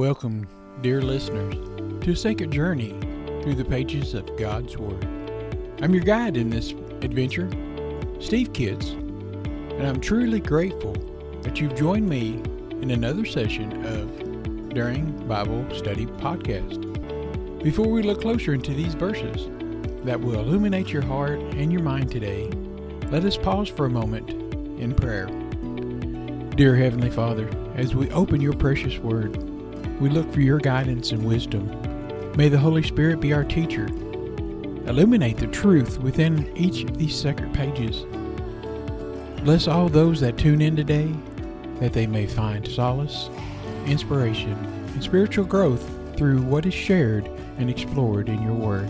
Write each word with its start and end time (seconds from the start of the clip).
Welcome, 0.00 0.46
dear 0.80 1.02
listeners, 1.02 1.54
to 2.04 2.12
a 2.12 2.14
sacred 2.14 2.52
journey 2.52 2.90
through 3.42 3.56
the 3.56 3.64
pages 3.64 4.14
of 4.14 4.36
God's 4.36 4.78
Word. 4.78 5.04
I'm 5.82 5.92
your 5.92 6.04
guide 6.04 6.36
in 6.36 6.50
this 6.50 6.70
adventure, 7.02 7.50
Steve 8.20 8.52
Kitts, 8.52 8.90
and 8.90 9.84
I'm 9.84 10.00
truly 10.00 10.38
grateful 10.38 10.92
that 11.42 11.60
you've 11.60 11.74
joined 11.74 12.08
me 12.08 12.40
in 12.80 12.92
another 12.92 13.24
session 13.24 13.84
of 13.86 14.68
During 14.68 15.26
Bible 15.26 15.66
Study 15.74 16.06
Podcast. 16.06 16.80
Before 17.64 17.88
we 17.88 18.04
look 18.04 18.20
closer 18.20 18.54
into 18.54 18.74
these 18.74 18.94
verses 18.94 19.48
that 20.04 20.20
will 20.20 20.38
illuminate 20.38 20.92
your 20.92 21.02
heart 21.02 21.40
and 21.40 21.72
your 21.72 21.82
mind 21.82 22.08
today, 22.08 22.48
let 23.10 23.24
us 23.24 23.36
pause 23.36 23.68
for 23.68 23.86
a 23.86 23.90
moment 23.90 24.30
in 24.80 24.94
prayer. 24.94 25.26
Dear 26.54 26.76
Heavenly 26.76 27.10
Father, 27.10 27.50
as 27.74 27.96
we 27.96 28.08
open 28.12 28.40
your 28.40 28.52
precious 28.52 28.98
Word, 28.98 29.47
we 30.00 30.08
look 30.08 30.32
for 30.32 30.40
your 30.40 30.58
guidance 30.58 31.12
and 31.12 31.24
wisdom. 31.24 31.66
May 32.36 32.48
the 32.48 32.58
Holy 32.58 32.82
Spirit 32.82 33.20
be 33.20 33.32
our 33.32 33.44
teacher. 33.44 33.86
Illuminate 34.86 35.36
the 35.36 35.48
truth 35.48 35.98
within 35.98 36.50
each 36.56 36.84
of 36.84 36.96
these 36.96 37.18
sacred 37.18 37.52
pages. 37.52 38.06
Bless 39.44 39.66
all 39.68 39.88
those 39.88 40.20
that 40.20 40.38
tune 40.38 40.60
in 40.60 40.76
today, 40.76 41.12
that 41.80 41.92
they 41.92 42.06
may 42.06 42.26
find 42.26 42.66
solace, 42.66 43.28
inspiration, 43.86 44.52
and 44.52 45.02
spiritual 45.02 45.44
growth 45.44 45.88
through 46.16 46.42
what 46.42 46.66
is 46.66 46.74
shared 46.74 47.26
and 47.58 47.68
explored 47.68 48.28
in 48.28 48.42
your 48.42 48.54
Word. 48.54 48.88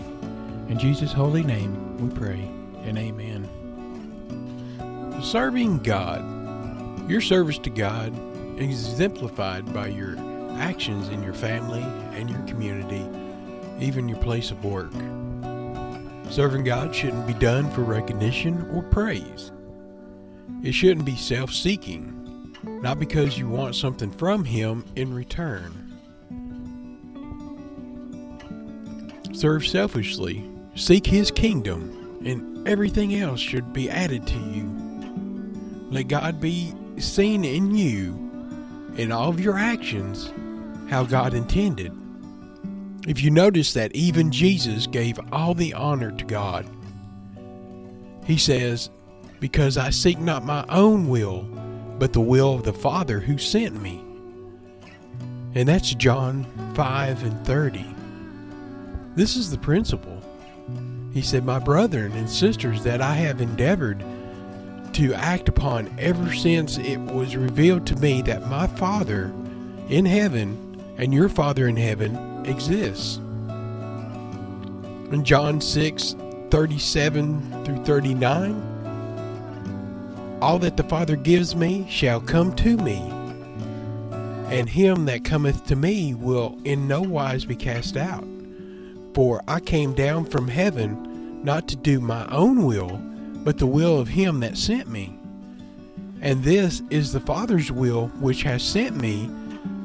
In 0.69 0.77
Jesus' 0.77 1.11
holy 1.11 1.43
name 1.43 1.97
we 1.97 2.09
pray, 2.15 2.49
and 2.83 2.97
amen. 2.97 3.47
Serving 5.23 5.79
God. 5.79 6.23
Your 7.09 7.21
service 7.21 7.57
to 7.59 7.69
God 7.69 8.13
is 8.59 8.89
exemplified 8.89 9.73
by 9.73 9.87
your 9.87 10.15
actions 10.59 11.09
in 11.09 11.23
your 11.23 11.33
family 11.33 11.81
and 12.13 12.29
your 12.29 12.41
community, 12.41 13.07
even 13.79 14.09
your 14.09 14.19
place 14.19 14.51
of 14.51 14.63
work. 14.63 14.91
Serving 16.29 16.63
God 16.63 16.93
shouldn't 16.93 17.25
be 17.25 17.33
done 17.33 17.71
for 17.71 17.81
recognition 17.81 18.69
or 18.71 18.83
praise. 18.83 19.51
It 20.63 20.73
shouldn't 20.73 21.05
be 21.05 21.15
self 21.15 21.51
seeking, 21.51 22.55
not 22.63 22.99
because 22.99 23.37
you 23.37 23.47
want 23.47 23.75
something 23.75 24.11
from 24.11 24.43
Him 24.43 24.85
in 24.95 25.13
return. 25.13 25.85
Serve 29.33 29.65
selfishly, 29.65 30.47
seek 30.75 31.07
His 31.07 31.31
kingdom, 31.31 32.19
and 32.25 32.67
everything 32.67 33.15
else 33.15 33.39
should 33.39 33.71
be 33.73 33.89
added 33.89 34.27
to 34.27 34.37
you. 34.37 34.69
Let 35.89 36.09
God 36.09 36.39
be 36.39 36.73
seen 36.97 37.45
in 37.45 37.73
you 37.73 38.29
in 38.97 39.11
all 39.11 39.29
of 39.29 39.39
your 39.39 39.57
actions 39.57 40.31
how 40.89 41.03
God 41.03 41.33
intended. 41.33 41.95
If 43.07 43.21
you 43.21 43.31
notice 43.31 43.73
that 43.73 43.95
even 43.95 44.31
Jesus 44.31 44.87
gave 44.87 45.19
all 45.31 45.53
the 45.53 45.73
honor 45.73 46.11
to 46.11 46.25
God, 46.25 46.65
he 48.25 48.37
says, 48.37 48.89
Because 49.39 49.77
I 49.77 49.89
seek 49.89 50.19
not 50.19 50.43
my 50.43 50.65
own 50.69 51.07
will, 51.07 51.43
but 51.97 52.13
the 52.13 52.21
will 52.21 52.55
of 52.55 52.63
the 52.63 52.73
Father 52.73 53.19
who 53.19 53.37
sent 53.37 53.81
me. 53.81 54.03
And 55.55 55.67
that's 55.67 55.93
John 55.95 56.45
5 56.75 57.23
and 57.23 57.45
30. 57.45 57.85
This 59.15 59.35
is 59.35 59.49
the 59.49 59.57
principle. 59.57 60.21
He 61.13 61.21
said, 61.21 61.43
My 61.43 61.59
brethren 61.59 62.11
and 62.13 62.29
sisters, 62.29 62.83
that 62.83 63.01
I 63.01 63.13
have 63.13 63.41
endeavored 63.41 64.03
to 64.93 65.13
act 65.13 65.49
upon 65.49 65.93
ever 65.99 66.33
since 66.33 66.77
it 66.77 66.97
was 66.97 67.35
revealed 67.35 67.87
to 67.87 67.95
me 67.95 68.21
that 68.23 68.47
my 68.47 68.67
Father 68.67 69.31
in 69.87 70.05
heaven 70.05 70.68
and 70.99 71.13
your 71.13 71.29
Father 71.29 71.67
in 71.67 71.77
heaven 71.77 72.45
exists. 72.45 73.17
In 75.11 75.23
John 75.23 75.61
6 75.61 76.15
37 76.51 77.63
through 77.63 77.85
39, 77.85 80.39
all 80.41 80.59
that 80.59 80.77
the 80.77 80.83
Father 80.83 81.15
gives 81.15 81.55
me 81.55 81.87
shall 81.89 82.19
come 82.19 82.55
to 82.55 82.77
me, 82.77 82.97
and 84.49 84.67
him 84.67 85.05
that 85.05 85.23
cometh 85.23 85.65
to 85.67 85.75
me 85.75 86.13
will 86.13 86.57
in 86.65 86.87
no 86.87 87.01
wise 87.01 87.45
be 87.45 87.55
cast 87.55 87.97
out. 87.97 88.25
For 89.13 89.41
I 89.47 89.59
came 89.59 89.93
down 89.93 90.25
from 90.25 90.47
heaven 90.47 91.43
not 91.43 91.67
to 91.69 91.75
do 91.75 91.99
my 91.99 92.27
own 92.27 92.65
will, 92.65 92.99
but 93.43 93.57
the 93.57 93.67
will 93.67 93.99
of 93.99 94.09
him 94.09 94.39
that 94.41 94.57
sent 94.57 94.89
me. 94.89 95.17
And 96.21 96.43
this 96.43 96.81
is 96.89 97.13
the 97.13 97.21
Father's 97.21 97.71
will 97.71 98.07
which 98.19 98.43
has 98.43 98.63
sent 98.63 98.97
me, 98.97 99.29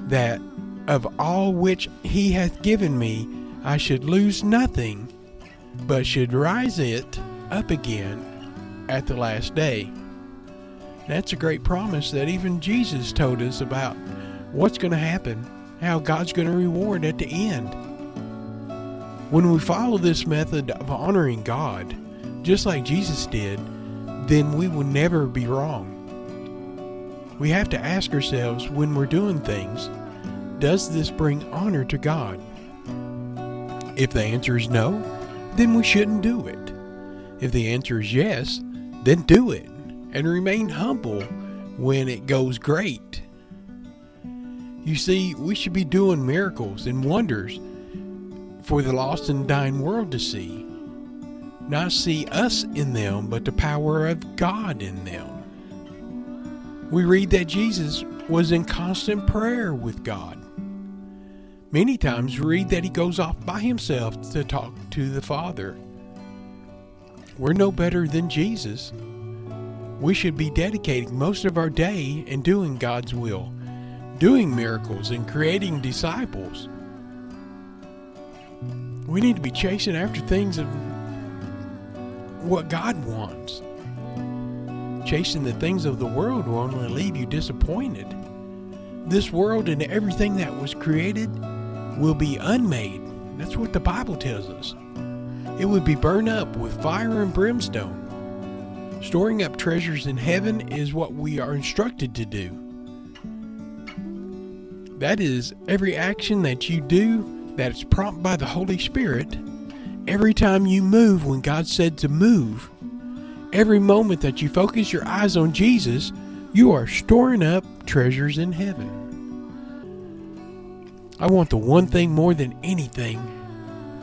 that 0.09 0.41
of 0.87 1.06
all 1.19 1.53
which 1.53 1.89
he 2.03 2.33
hath 2.33 2.62
given 2.62 2.99
me, 2.99 3.28
I 3.65 3.77
should 3.77 4.05
lose 4.05 4.45
nothing, 4.45 5.09
but 5.87 6.06
should 6.06 6.33
rise 6.33 6.78
it 6.78 7.19
up 7.50 7.71
again 7.71 8.87
at 8.89 9.06
the 9.06 9.17
last 9.17 9.55
day. 9.55 9.91
That's 11.09 11.33
a 11.33 11.37
great 11.37 11.65
promise 11.65 12.11
that 12.11 12.28
even 12.28 12.61
Jesus 12.61 13.12
told 13.12 13.43
us 13.43 13.61
about 13.61 13.97
what's 14.53 14.78
going 14.78 14.93
to 14.93 14.97
happen, 14.97 15.47
how 15.81 15.99
God's 15.99 16.33
going 16.33 16.49
to 16.49 16.56
reward 16.56 17.05
at 17.05 17.19
the 17.19 17.27
end. 17.27 17.73
When 19.31 19.50
we 19.50 19.59
follow 19.59 19.99
this 19.99 20.27
method 20.27 20.71
of 20.71 20.91
honoring 20.91 21.43
God, 21.43 21.97
just 22.43 22.67
like 22.67 22.84
Jesus 22.84 23.27
did, 23.27 23.59
then 24.28 24.53
we 24.53 24.69
will 24.69 24.84
never 24.84 25.27
be 25.27 25.47
wrong. 25.47 25.91
We 27.39 27.50
have 27.50 27.69
to 27.71 27.78
ask 27.78 28.12
ourselves 28.12 28.69
when 28.69 28.94
we're 28.94 29.06
doing 29.06 29.41
things 29.41 29.91
does 30.65 30.89
this 30.89 31.11
bring 31.11 31.45
honor 31.53 31.85
to 31.85 31.99
God? 31.99 32.41
If 33.99 34.13
the 34.15 34.23
answer 34.23 34.57
is 34.57 34.71
no, 34.71 34.99
then 35.57 35.75
we 35.75 35.85
shouldn't 35.85 36.23
do 36.23 36.47
it. 36.47 36.73
If 37.39 37.53
the 37.53 37.71
answer 37.71 38.01
is 38.01 38.15
yes, 38.15 38.63
then 39.03 39.21
do 39.25 39.51
it 39.51 39.67
and 40.15 40.27
remain 40.27 40.71
humble 40.71 41.21
when 41.77 42.09
it 42.09 42.25
goes 42.25 42.57
great. 42.57 43.21
You 44.25 44.97
see, 44.97 45.35
we 45.35 45.55
should 45.55 45.75
be 45.75 45.85
doing 45.85 46.25
miracles 46.25 46.87
and 46.87 47.05
wonders 47.05 47.61
for 48.63 48.81
the 48.81 48.95
lost 48.95 49.29
and 49.29 49.47
dying 49.47 49.81
world 49.81 50.11
to 50.13 50.19
see. 50.19 50.65
Not 51.69 51.93
see 51.93 52.25
us 52.29 52.63
in 52.75 52.95
them, 52.95 53.27
but 53.27 53.45
the 53.45 53.53
power 53.53 54.09
of 54.09 54.35
God 54.37 54.81
in 54.81 55.05
them. 55.05 56.89
We 56.91 57.05
read 57.05 57.29
that 57.33 57.49
Jesus 57.49 58.03
was 58.31 58.51
in 58.51 58.65
constant 58.65 59.27
prayer 59.27 59.75
with 59.75 60.03
God. 60.03 60.41
Many 61.75 61.99
times 61.99 62.39
read 62.39 62.69
that 62.69 62.85
he 62.85 62.89
goes 62.89 63.19
off 63.19 63.45
by 63.45 63.59
himself 63.59 64.31
to 64.31 64.45
talk 64.45 64.73
to 64.91 65.11
the 65.11 65.21
Father. 65.21 65.77
We're 67.37 67.53
no 67.53 67.73
better 67.73 68.07
than 68.07 68.31
Jesus. 68.31 68.93
We 69.99 70.15
should 70.15 70.37
be 70.37 70.51
dedicating 70.51 71.19
most 71.19 71.45
of 71.45 71.59
our 71.59 71.69
day 71.69 72.23
in 72.29 72.43
doing 72.43 72.77
God's 72.77 73.12
will, 73.12 73.53
doing 74.19 74.55
miracles, 74.55 75.11
and 75.11 75.29
creating 75.29 75.81
disciples. 75.81 76.69
We 79.09 79.21
need 79.21 79.35
to 79.35 79.43
be 79.43 79.51
chasing 79.51 79.97
after 79.97 80.21
things 80.21 80.59
of 80.59 80.69
what 82.45 82.71
God 82.71 83.05
wants. 83.05 83.62
Chasing 85.05 85.43
the 85.43 85.55
things 85.55 85.87
of 85.87 85.99
the 85.99 86.06
world 86.06 86.47
will 86.47 86.59
only 86.59 86.87
leave 86.87 87.17
you 87.17 87.27
disappointed. 87.27 88.06
This 89.06 89.33
world 89.33 89.69
and 89.69 89.83
everything 89.83 90.37
that 90.37 90.56
was 90.56 90.73
created 90.73 91.29
will 91.99 92.15
be 92.15 92.37
unmade. 92.37 93.03
That's 93.38 93.56
what 93.56 93.72
the 93.72 93.81
Bible 93.81 94.16
tells 94.16 94.49
us. 94.49 94.75
It 95.60 95.66
would 95.66 95.84
be 95.84 95.94
burned 95.94 96.28
up 96.28 96.56
with 96.56 96.82
fire 96.82 97.22
and 97.22 97.32
brimstone. 97.32 98.00
Storing 99.03 99.43
up 99.43 99.56
treasures 99.56 100.06
in 100.06 100.16
heaven 100.16 100.72
is 100.72 100.94
what 100.94 101.15
we 101.15 101.38
are 101.38 101.55
instructed 101.55 102.15
to 102.15 102.25
do. 102.25 102.60
That 104.99 105.21
is, 105.21 105.55
every 105.69 105.97
action 105.97 106.43
that 106.43 106.69
you 106.69 106.81
do 106.81 107.52
that 107.56 107.73
is 107.73 107.85
prompted 107.85 108.23
by 108.23 108.37
the 108.37 108.47
Holy 108.47 108.79
Spirit, 108.79 109.37
every 110.08 110.32
time 110.32 110.67
you 110.67 110.82
move 110.82 111.26
when 111.26 111.40
God 111.40 111.67
said 111.67 111.99
to 111.99 112.08
move, 112.08 112.70
every 113.52 113.79
moment 113.79 114.20
that 114.23 114.40
you 114.40 114.49
focus 114.49 114.93
your 114.93 115.06
eyes 115.06 115.37
on 115.37 115.52
Jesus, 115.52 116.12
you 116.52 116.73
are 116.73 116.87
storing 116.87 117.43
up 117.43 117.64
treasures 117.87 118.38
in 118.38 118.52
heaven. 118.52 119.04
I 121.25 121.26
want 121.26 121.49
the 121.49 121.56
one 121.56 121.87
thing 121.87 122.11
more 122.11 122.35
than 122.35 122.55
anything. 122.62 123.19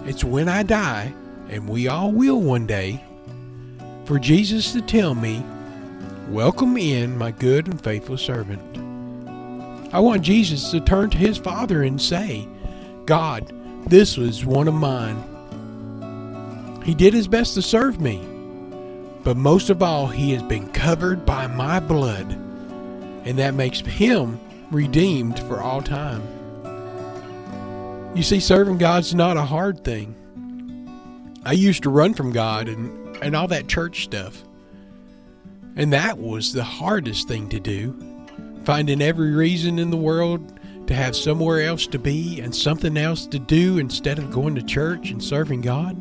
It's 0.08 0.24
when 0.24 0.50
I 0.50 0.64
die, 0.64 1.14
and 1.50 1.70
we 1.70 1.88
all 1.88 2.12
will 2.12 2.42
one 2.42 2.66
day, 2.66 3.00
for 4.06 4.18
Jesus 4.18 4.74
to 4.74 4.82
tell 4.82 5.14
me, 5.14 5.46
Welcome 6.30 6.78
in, 6.78 7.16
my 7.16 7.30
good 7.30 7.68
and 7.68 7.80
faithful 7.80 8.18
servant. 8.18 8.60
I 9.94 10.00
want 10.00 10.24
Jesus 10.24 10.72
to 10.72 10.80
turn 10.80 11.12
to 11.12 11.18
his 11.20 11.38
Father 11.38 11.84
and 11.84 12.02
say, 12.02 12.48
God, 13.06 13.54
this 13.86 14.18
was 14.18 14.44
one 14.44 14.68
of 14.68 14.74
mine. 14.74 15.22
He 16.84 16.96
did 16.96 17.14
his 17.14 17.28
best 17.28 17.54
to 17.54 17.62
serve 17.62 18.02
me, 18.02 18.18
but 19.24 19.38
most 19.38 19.70
of 19.70 19.84
all, 19.84 20.08
he 20.08 20.32
has 20.32 20.42
been 20.42 20.72
covered 20.72 21.24
by 21.24 21.46
my 21.46 21.80
blood, 21.80 22.32
and 23.26 23.38
that 23.38 23.54
makes 23.54 23.82
him 23.82 24.40
redeemed 24.72 25.38
for 25.42 25.62
all 25.62 25.84
time. 25.84 26.24
You 28.14 28.24
see, 28.24 28.42
serving 28.42 28.78
God's 28.78 29.16
not 29.16 29.38
a 29.38 29.44
hard 29.44 29.86
thing. 29.86 30.16
I 31.46 31.54
used 31.54 31.84
to 31.84 31.90
run 31.90 32.14
from 32.14 32.34
God 32.34 32.68
and, 32.68 33.16
and 33.18 33.36
all 33.36 33.48
that 33.48 33.68
church 33.68 34.04
stuff. 34.04 34.44
And 35.78 35.94
that 35.94 36.18
was 36.18 36.52
the 36.52 36.64
hardest 36.64 37.30
thing 37.30 37.48
to 37.50 37.60
do. 37.60 37.98
Finding 38.66 39.02
every 39.02 39.32
reason 39.32 39.80
in 39.80 39.92
the 39.92 39.98
world 39.98 40.60
to 40.88 40.94
have 40.94 41.16
somewhere 41.16 41.62
else 41.62 41.88
to 41.88 41.98
be 41.98 42.42
and 42.42 42.54
something 42.54 42.98
else 42.98 43.26
to 43.28 43.40
do 43.40 43.78
instead 43.78 44.20
of 44.20 44.30
going 44.30 44.56
to 44.56 44.62
church 44.62 45.10
and 45.10 45.24
serving 45.24 45.62
God. 45.62 45.96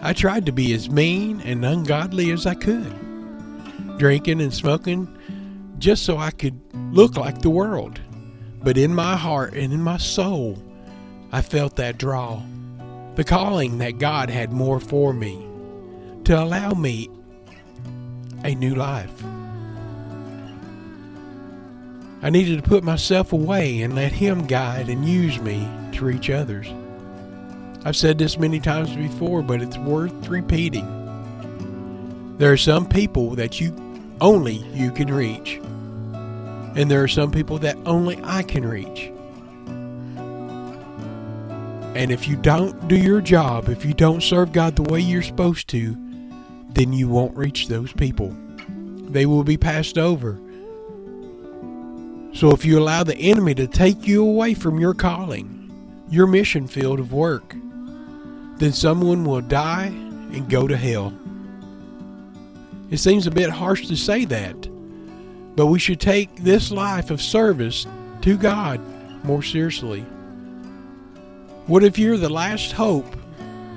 I 0.00 0.14
tried 0.14 0.46
to 0.46 0.52
be 0.52 0.72
as 0.72 0.88
mean 0.88 1.42
and 1.42 1.64
ungodly 1.66 2.30
as 2.30 2.46
I 2.46 2.54
could, 2.54 3.98
drinking 3.98 4.40
and 4.40 4.54
smoking 4.54 5.14
just 5.78 6.04
so 6.04 6.16
I 6.16 6.30
could 6.30 6.58
look 6.94 7.16
like 7.16 7.42
the 7.42 7.50
world. 7.50 8.00
But 8.62 8.78
in 8.78 8.94
my 8.94 9.16
heart 9.16 9.52
and 9.52 9.72
in 9.72 9.82
my 9.82 9.98
soul, 9.98 10.56
I 11.30 11.42
felt 11.42 11.76
that 11.76 11.98
draw, 11.98 12.42
the 13.14 13.24
calling 13.24 13.78
that 13.78 13.98
God 13.98 14.30
had 14.30 14.50
more 14.50 14.80
for 14.80 15.12
me, 15.12 15.46
to 16.24 16.42
allow 16.42 16.70
me 16.70 17.10
a 18.44 18.54
new 18.54 18.74
life. 18.74 19.22
I 22.22 22.30
needed 22.30 22.62
to 22.62 22.68
put 22.68 22.82
myself 22.82 23.32
away 23.32 23.82
and 23.82 23.94
let 23.94 24.12
Him 24.12 24.46
guide 24.46 24.88
and 24.88 25.06
use 25.06 25.38
me 25.38 25.68
to 25.92 26.04
reach 26.04 26.30
others. 26.30 26.66
I've 27.84 27.96
said 27.96 28.18
this 28.18 28.38
many 28.38 28.58
times 28.58 28.96
before, 28.96 29.42
but 29.42 29.60
it's 29.60 29.78
worth 29.78 30.28
repeating. 30.28 30.86
There 32.38 32.52
are 32.52 32.56
some 32.56 32.88
people 32.88 33.34
that 33.36 33.60
you 33.60 33.74
only 34.20 34.56
you 34.72 34.90
can 34.90 35.12
reach, 35.12 35.60
and 36.74 36.90
there 36.90 37.02
are 37.02 37.08
some 37.08 37.30
people 37.30 37.58
that 37.58 37.76
only 37.84 38.18
I 38.24 38.42
can 38.44 38.66
reach. 38.66 39.12
And 41.98 42.12
if 42.12 42.28
you 42.28 42.36
don't 42.36 42.86
do 42.86 42.94
your 42.94 43.20
job, 43.20 43.68
if 43.68 43.84
you 43.84 43.92
don't 43.92 44.22
serve 44.22 44.52
God 44.52 44.76
the 44.76 44.84
way 44.84 45.00
you're 45.00 45.20
supposed 45.20 45.66
to, 45.70 45.96
then 46.68 46.92
you 46.92 47.08
won't 47.08 47.36
reach 47.36 47.66
those 47.66 47.92
people. 47.92 48.32
They 49.08 49.26
will 49.26 49.42
be 49.42 49.56
passed 49.56 49.98
over. 49.98 50.38
So 52.34 52.52
if 52.52 52.64
you 52.64 52.78
allow 52.78 53.02
the 53.02 53.16
enemy 53.16 53.52
to 53.56 53.66
take 53.66 54.06
you 54.06 54.24
away 54.24 54.54
from 54.54 54.78
your 54.78 54.94
calling, 54.94 56.04
your 56.08 56.28
mission 56.28 56.68
field 56.68 57.00
of 57.00 57.12
work, 57.12 57.56
then 58.58 58.72
someone 58.72 59.24
will 59.24 59.40
die 59.40 59.86
and 59.86 60.48
go 60.48 60.68
to 60.68 60.76
hell. 60.76 61.12
It 62.92 62.98
seems 62.98 63.26
a 63.26 63.32
bit 63.32 63.50
harsh 63.50 63.88
to 63.88 63.96
say 63.96 64.24
that, 64.26 64.68
but 65.56 65.66
we 65.66 65.80
should 65.80 65.98
take 65.98 66.32
this 66.36 66.70
life 66.70 67.10
of 67.10 67.20
service 67.20 67.88
to 68.20 68.38
God 68.38 68.80
more 69.24 69.42
seriously. 69.42 70.06
What 71.68 71.84
if 71.84 71.98
you're 71.98 72.16
the 72.16 72.30
last 72.30 72.72
hope 72.72 73.14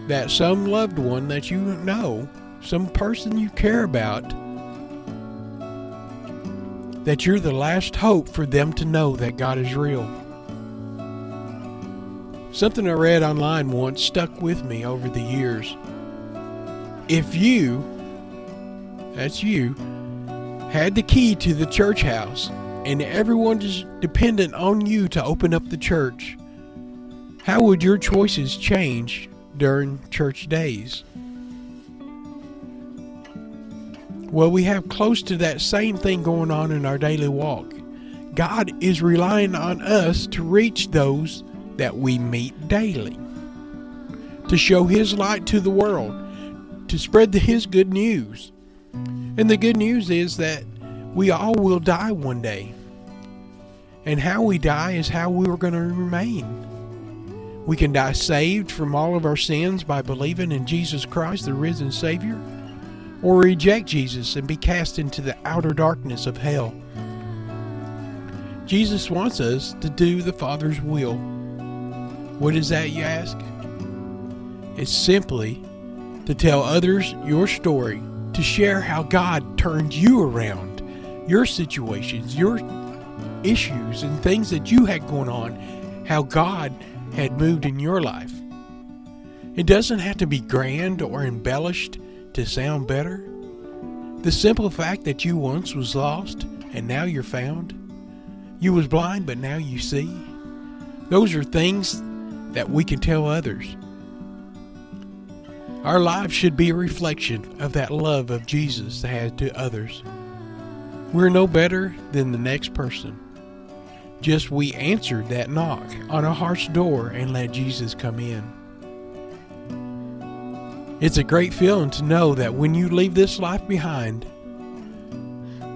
that 0.07 0.31
some 0.31 0.65
loved 0.65 0.97
one 0.97 1.27
that 1.27 1.51
you 1.51 1.57
know, 1.59 2.25
some 2.61 2.87
person 2.87 3.37
you 3.37 3.49
care 3.49 3.83
about, 3.83 4.29
that 7.03 7.25
you're 7.25 7.41
the 7.41 7.51
last 7.51 7.97
hope 7.97 8.29
for 8.29 8.45
them 8.45 8.71
to 8.75 8.85
know 8.85 9.17
that 9.17 9.35
God 9.35 9.57
is 9.57 9.75
real? 9.75 10.09
Something 12.53 12.87
I 12.87 12.93
read 12.93 13.23
online 13.23 13.71
once 13.71 14.01
stuck 14.01 14.41
with 14.41 14.63
me 14.63 14.85
over 14.85 15.09
the 15.09 15.19
years. 15.19 15.75
If 17.09 17.35
you, 17.35 17.83
that's 19.15 19.43
you, 19.43 19.73
had 20.71 20.95
the 20.95 21.03
key 21.03 21.35
to 21.35 21.53
the 21.53 21.65
church 21.65 22.03
house 22.03 22.49
and 22.85 23.01
everyone 23.01 23.61
is 23.61 23.83
dependent 23.99 24.53
on 24.53 24.85
you 24.85 25.09
to 25.09 25.21
open 25.21 25.53
up 25.53 25.67
the 25.67 25.75
church, 25.75 26.37
how 27.43 27.61
would 27.61 27.81
your 27.81 27.97
choices 27.97 28.55
change 28.55 29.29
during 29.57 29.99
church 30.09 30.47
days? 30.47 31.03
Well, 34.31 34.51
we 34.51 34.63
have 34.63 34.87
close 34.89 35.21
to 35.23 35.37
that 35.37 35.59
same 35.59 35.97
thing 35.97 36.23
going 36.23 36.51
on 36.51 36.71
in 36.71 36.85
our 36.85 36.97
daily 36.97 37.27
walk. 37.27 37.73
God 38.35 38.71
is 38.81 39.01
relying 39.01 39.55
on 39.55 39.81
us 39.81 40.25
to 40.27 40.43
reach 40.43 40.91
those 40.91 41.43
that 41.75 41.97
we 41.97 42.17
meet 42.17 42.67
daily, 42.67 43.17
to 44.47 44.57
show 44.57 44.85
His 44.85 45.13
light 45.13 45.45
to 45.47 45.59
the 45.59 45.69
world, 45.69 46.13
to 46.87 46.97
spread 46.97 47.33
His 47.33 47.65
good 47.65 47.91
news. 47.91 48.51
And 48.93 49.49
the 49.49 49.57
good 49.57 49.77
news 49.77 50.09
is 50.09 50.37
that 50.37 50.63
we 51.13 51.31
all 51.31 51.55
will 51.55 51.79
die 51.79 52.11
one 52.11 52.41
day. 52.41 52.73
And 54.05 54.19
how 54.19 54.43
we 54.43 54.57
die 54.57 54.91
is 54.91 55.09
how 55.09 55.29
we 55.29 55.49
are 55.49 55.57
going 55.57 55.73
to 55.73 55.79
remain. 55.79 56.71
We 57.65 57.77
can 57.77 57.93
die 57.93 58.13
saved 58.13 58.71
from 58.71 58.95
all 58.95 59.15
of 59.15 59.25
our 59.25 59.37
sins 59.37 59.83
by 59.83 60.01
believing 60.01 60.51
in 60.51 60.65
Jesus 60.65 61.05
Christ, 61.05 61.45
the 61.45 61.53
risen 61.53 61.91
Savior, 61.91 62.39
or 63.21 63.37
reject 63.37 63.87
Jesus 63.87 64.35
and 64.35 64.47
be 64.47 64.57
cast 64.57 64.97
into 64.97 65.21
the 65.21 65.37
outer 65.45 65.69
darkness 65.69 66.25
of 66.25 66.37
hell. 66.37 66.73
Jesus 68.65 69.11
wants 69.11 69.39
us 69.39 69.75
to 69.81 69.89
do 69.89 70.21
the 70.21 70.33
Father's 70.33 70.81
will. 70.81 71.15
What 72.39 72.55
is 72.55 72.69
that, 72.69 72.89
you 72.89 73.03
ask? 73.03 73.37
It's 74.75 74.91
simply 74.91 75.61
to 76.25 76.33
tell 76.33 76.63
others 76.63 77.13
your 77.25 77.45
story, 77.45 78.01
to 78.33 78.41
share 78.41 78.81
how 78.81 79.03
God 79.03 79.57
turned 79.57 79.93
you 79.93 80.23
around, 80.23 80.81
your 81.29 81.45
situations, 81.45 82.35
your 82.35 82.59
issues, 83.43 84.01
and 84.03 84.19
things 84.23 84.49
that 84.49 84.71
you 84.71 84.85
had 84.85 85.05
going 85.07 85.29
on, 85.29 86.05
how 86.07 86.23
God 86.23 86.73
had 87.13 87.39
moved 87.39 87.65
in 87.65 87.79
your 87.79 88.01
life. 88.01 88.33
It 89.55 89.65
doesn't 89.65 89.99
have 89.99 90.17
to 90.17 90.27
be 90.27 90.39
grand 90.39 91.01
or 91.01 91.23
embellished 91.23 91.99
to 92.33 92.45
sound 92.45 92.87
better. 92.87 93.23
The 94.21 94.31
simple 94.31 94.69
fact 94.69 95.03
that 95.03 95.25
you 95.25 95.35
once 95.35 95.75
was 95.75 95.95
lost 95.95 96.43
and 96.73 96.87
now 96.87 97.03
you're 97.03 97.23
found. 97.23 97.77
You 98.59 98.73
was 98.73 98.87
blind 98.87 99.25
but 99.25 99.37
now 99.37 99.57
you 99.57 99.79
see. 99.79 100.09
Those 101.09 101.35
are 101.35 101.43
things 101.43 102.01
that 102.53 102.69
we 102.69 102.83
can 102.83 102.99
tell 102.99 103.27
others. 103.27 103.75
Our 105.83 105.99
lives 105.99 106.33
should 106.33 106.55
be 106.55 106.69
a 106.69 106.75
reflection 106.75 107.59
of 107.59 107.73
that 107.73 107.91
love 107.91 108.29
of 108.29 108.45
Jesus 108.45 109.01
had 109.01 109.37
to 109.39 109.57
others. 109.59 110.03
We're 111.11 111.29
no 111.29 111.47
better 111.47 111.93
than 112.11 112.31
the 112.31 112.37
next 112.37 112.73
person. 112.73 113.19
Just 114.21 114.51
we 114.51 114.71
answered 114.73 115.27
that 115.29 115.49
knock 115.49 115.83
on 116.09 116.23
a 116.23 116.33
heart's 116.33 116.67
door 116.67 117.07
and 117.07 117.33
let 117.33 117.51
Jesus 117.51 117.95
come 117.95 118.19
in. 118.19 118.43
It's 121.01 121.17
a 121.17 121.23
great 121.23 121.51
feeling 121.53 121.89
to 121.91 122.03
know 122.03 122.35
that 122.35 122.53
when 122.53 122.75
you 122.75 122.87
leave 122.87 123.15
this 123.15 123.39
life 123.39 123.67
behind, 123.67 124.23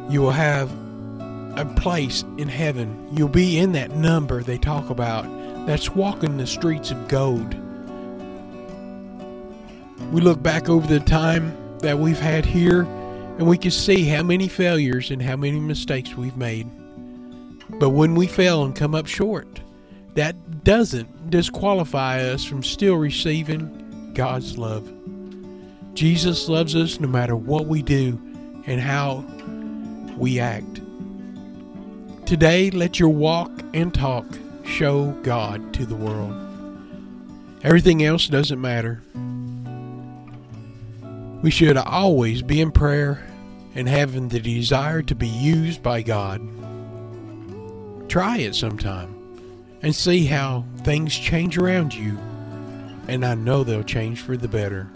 you 0.07 0.21
will 0.21 0.29
have 0.29 0.71
a 1.57 1.65
place 1.77 2.23
in 2.37 2.47
heaven. 2.47 3.07
You'll 3.11 3.29
be 3.29 3.57
in 3.57 3.71
that 3.71 3.91
number 3.95 4.43
they 4.43 4.59
talk 4.59 4.91
about 4.91 5.25
that's 5.65 5.89
walking 5.89 6.37
the 6.37 6.45
streets 6.45 6.91
of 6.91 7.07
gold. 7.07 7.55
We 10.11 10.21
look 10.21 10.43
back 10.43 10.69
over 10.69 10.85
the 10.85 10.99
time 10.99 11.57
that 11.79 11.97
we've 11.97 12.19
had 12.19 12.45
here 12.45 12.81
and 12.83 13.47
we 13.47 13.57
can 13.57 13.71
see 13.71 14.03
how 14.03 14.21
many 14.21 14.47
failures 14.47 15.09
and 15.09 15.21
how 15.21 15.35
many 15.35 15.59
mistakes 15.59 16.15
we've 16.15 16.37
made. 16.37 16.69
But 17.69 17.89
when 17.89 18.15
we 18.15 18.27
fail 18.27 18.63
and 18.63 18.75
come 18.75 18.95
up 18.95 19.07
short, 19.07 19.61
that 20.13 20.63
doesn't 20.63 21.29
disqualify 21.29 22.21
us 22.21 22.43
from 22.43 22.63
still 22.63 22.95
receiving 22.95 24.11
God's 24.13 24.57
love. 24.57 24.91
Jesus 25.93 26.49
loves 26.49 26.75
us 26.75 26.99
no 26.99 27.07
matter 27.07 27.35
what 27.35 27.67
we 27.67 27.81
do 27.81 28.19
and 28.65 28.79
how 28.79 29.25
we 30.17 30.39
act. 30.39 30.81
Today, 32.25 32.71
let 32.71 32.99
your 32.99 33.09
walk 33.09 33.51
and 33.73 33.93
talk 33.93 34.25
show 34.65 35.11
God 35.23 35.73
to 35.73 35.85
the 35.85 35.95
world. 35.95 36.33
Everything 37.63 38.03
else 38.03 38.27
doesn't 38.27 38.59
matter. 38.59 39.01
We 41.41 41.51
should 41.51 41.77
always 41.77 42.41
be 42.41 42.61
in 42.61 42.71
prayer 42.71 43.25
and 43.75 43.87
having 43.87 44.29
the 44.29 44.39
desire 44.39 45.01
to 45.03 45.15
be 45.15 45.27
used 45.27 45.83
by 45.83 46.01
God. 46.01 46.41
Try 48.07 48.37
it 48.37 48.55
sometime 48.55 49.13
and 49.81 49.93
see 49.93 50.25
how 50.25 50.65
things 50.79 51.15
change 51.15 51.57
around 51.57 51.93
you, 51.93 52.17
and 53.07 53.25
I 53.25 53.35
know 53.35 53.63
they'll 53.63 53.83
change 53.83 54.21
for 54.21 54.37
the 54.37 54.47
better. 54.47 54.89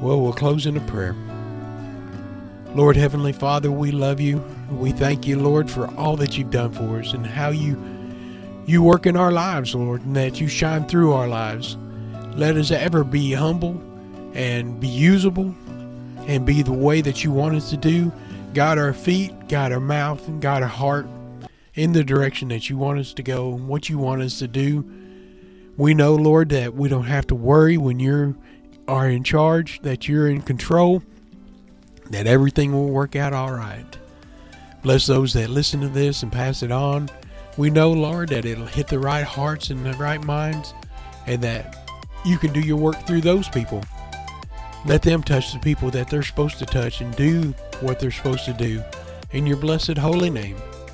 Well, 0.00 0.20
we'll 0.20 0.32
close 0.32 0.66
in 0.66 0.76
a 0.76 0.80
prayer. 0.80 1.16
Lord 2.74 2.96
Heavenly 2.96 3.32
Father, 3.32 3.70
we 3.70 3.90
love 3.92 4.20
you. 4.20 4.44
We 4.70 4.92
thank 4.92 5.26
you, 5.26 5.38
Lord, 5.38 5.70
for 5.70 5.86
all 5.96 6.16
that 6.16 6.36
you've 6.36 6.50
done 6.50 6.72
for 6.72 7.00
us 7.00 7.12
and 7.12 7.26
how 7.26 7.50
you 7.50 7.80
you 8.66 8.82
work 8.82 9.06
in 9.06 9.16
our 9.16 9.30
lives, 9.30 9.74
Lord, 9.74 10.04
and 10.04 10.16
that 10.16 10.40
you 10.40 10.48
shine 10.48 10.86
through 10.86 11.12
our 11.12 11.28
lives. 11.28 11.76
Let 12.34 12.56
us 12.56 12.70
ever 12.70 13.04
be 13.04 13.32
humble 13.32 13.80
and 14.32 14.80
be 14.80 14.88
usable 14.88 15.54
and 16.26 16.46
be 16.46 16.62
the 16.62 16.72
way 16.72 17.02
that 17.02 17.22
you 17.22 17.30
want 17.30 17.56
us 17.56 17.68
to 17.70 17.76
do. 17.76 18.10
Guide 18.54 18.78
our 18.78 18.94
feet, 18.94 19.48
guide 19.48 19.72
our 19.72 19.80
mouth, 19.80 20.26
and 20.28 20.40
guide 20.40 20.62
our 20.62 20.68
heart 20.68 21.06
in 21.74 21.92
the 21.92 22.04
direction 22.04 22.48
that 22.48 22.70
you 22.70 22.76
want 22.76 22.98
us 22.98 23.12
to 23.14 23.22
go 23.22 23.54
and 23.54 23.68
what 23.68 23.88
you 23.88 23.98
want 23.98 24.22
us 24.22 24.38
to 24.38 24.48
do. 24.48 24.84
We 25.76 25.92
know, 25.94 26.14
Lord, 26.14 26.50
that 26.50 26.74
we 26.74 26.88
don't 26.88 27.04
have 27.04 27.26
to 27.28 27.34
worry 27.34 27.76
when 27.76 27.98
you 27.98 28.36
are 28.86 29.08
in 29.08 29.24
charge, 29.24 29.80
that 29.82 30.06
you're 30.06 30.28
in 30.28 30.42
control, 30.42 31.02
that 32.10 32.26
everything 32.26 32.72
will 32.72 32.90
work 32.90 33.16
out 33.16 33.32
all 33.32 33.52
right. 33.52 33.98
Bless 34.82 35.06
those 35.06 35.32
that 35.32 35.50
listen 35.50 35.80
to 35.80 35.88
this 35.88 36.22
and 36.22 36.30
pass 36.30 36.62
it 36.62 36.70
on. 36.70 37.10
We 37.56 37.70
know, 37.70 37.92
Lord, 37.92 38.28
that 38.28 38.44
it'll 38.44 38.66
hit 38.66 38.88
the 38.88 38.98
right 38.98 39.24
hearts 39.24 39.70
and 39.70 39.84
the 39.84 39.94
right 39.94 40.22
minds, 40.22 40.74
and 41.26 41.42
that 41.42 41.90
you 42.24 42.38
can 42.38 42.52
do 42.52 42.60
your 42.60 42.76
work 42.76 43.00
through 43.06 43.22
those 43.22 43.48
people. 43.48 43.82
Let 44.86 45.02
them 45.02 45.22
touch 45.22 45.52
the 45.52 45.58
people 45.60 45.90
that 45.92 46.10
they're 46.10 46.22
supposed 46.22 46.58
to 46.58 46.66
touch 46.66 47.00
and 47.00 47.16
do 47.16 47.54
what 47.80 47.98
they're 47.98 48.10
supposed 48.10 48.44
to 48.44 48.52
do. 48.52 48.82
In 49.32 49.46
your 49.46 49.56
blessed 49.56 49.96
holy 49.96 50.30
name, 50.30 50.56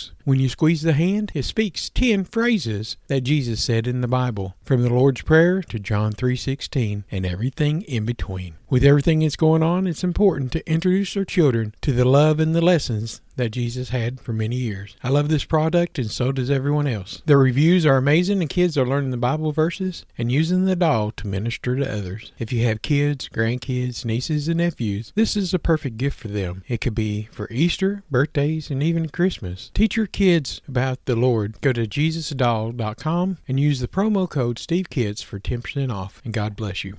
works. 0.00 0.12
When 0.30 0.38
you 0.38 0.48
squeeze 0.48 0.82
the 0.82 0.92
hand, 0.92 1.32
it 1.34 1.42
speaks 1.42 1.90
10 1.90 2.22
phrases 2.22 2.96
that 3.08 3.22
Jesus 3.22 3.60
said 3.60 3.88
in 3.88 4.00
the 4.00 4.06
Bible, 4.06 4.54
from 4.62 4.80
the 4.82 4.88
Lord's 4.88 5.22
Prayer 5.22 5.60
to 5.62 5.80
John 5.80 6.12
3:16 6.12 7.02
and 7.10 7.26
everything 7.26 7.82
in 7.82 8.04
between. 8.04 8.54
With 8.68 8.84
everything 8.84 9.18
that's 9.18 9.34
going 9.34 9.64
on, 9.64 9.88
it's 9.88 10.04
important 10.04 10.52
to 10.52 10.70
introduce 10.70 11.16
our 11.16 11.24
children 11.24 11.74
to 11.80 11.90
the 11.90 12.04
love 12.04 12.38
and 12.38 12.54
the 12.54 12.60
lessons 12.60 13.20
that 13.34 13.50
Jesus 13.50 13.88
had 13.88 14.20
for 14.20 14.32
many 14.32 14.54
years. 14.54 14.96
I 15.02 15.08
love 15.08 15.28
this 15.28 15.44
product 15.44 15.98
and 15.98 16.08
so 16.10 16.30
does 16.30 16.50
everyone 16.50 16.86
else. 16.86 17.22
The 17.26 17.36
reviews 17.36 17.84
are 17.84 17.96
amazing 17.96 18.40
and 18.40 18.50
kids 18.50 18.78
are 18.78 18.86
learning 18.86 19.10
the 19.10 19.16
Bible 19.16 19.50
verses 19.50 20.04
and 20.16 20.30
using 20.30 20.66
the 20.66 20.76
doll 20.76 21.10
to 21.12 21.26
minister 21.26 21.74
to 21.74 21.92
others. 21.92 22.32
If 22.38 22.52
you 22.52 22.64
have 22.66 22.82
kids, 22.82 23.28
grandkids, 23.28 24.04
nieces, 24.04 24.46
and 24.46 24.58
nephews, 24.58 25.12
this 25.16 25.36
is 25.36 25.52
a 25.52 25.58
perfect 25.58 25.96
gift 25.96 26.18
for 26.20 26.28
them. 26.28 26.62
It 26.68 26.80
could 26.80 26.94
be 26.94 27.28
for 27.32 27.48
Easter, 27.50 28.04
birthdays, 28.10 28.70
and 28.70 28.84
even 28.84 29.08
Christmas. 29.08 29.72
Teach 29.74 29.96
your 29.96 30.06
kids 30.06 30.19
about 30.68 31.02
the 31.06 31.16
Lord. 31.16 31.58
Go 31.62 31.72
to 31.72 31.86
JesusDoll.com 31.86 33.38
and 33.48 33.58
use 33.58 33.80
the 33.80 33.88
promo 33.88 34.28
code 34.28 34.58
SteveKids 34.58 35.24
for 35.24 35.40
10% 35.40 35.90
off, 35.90 36.20
and 36.24 36.34
God 36.34 36.56
bless 36.56 36.84
you. 36.84 36.98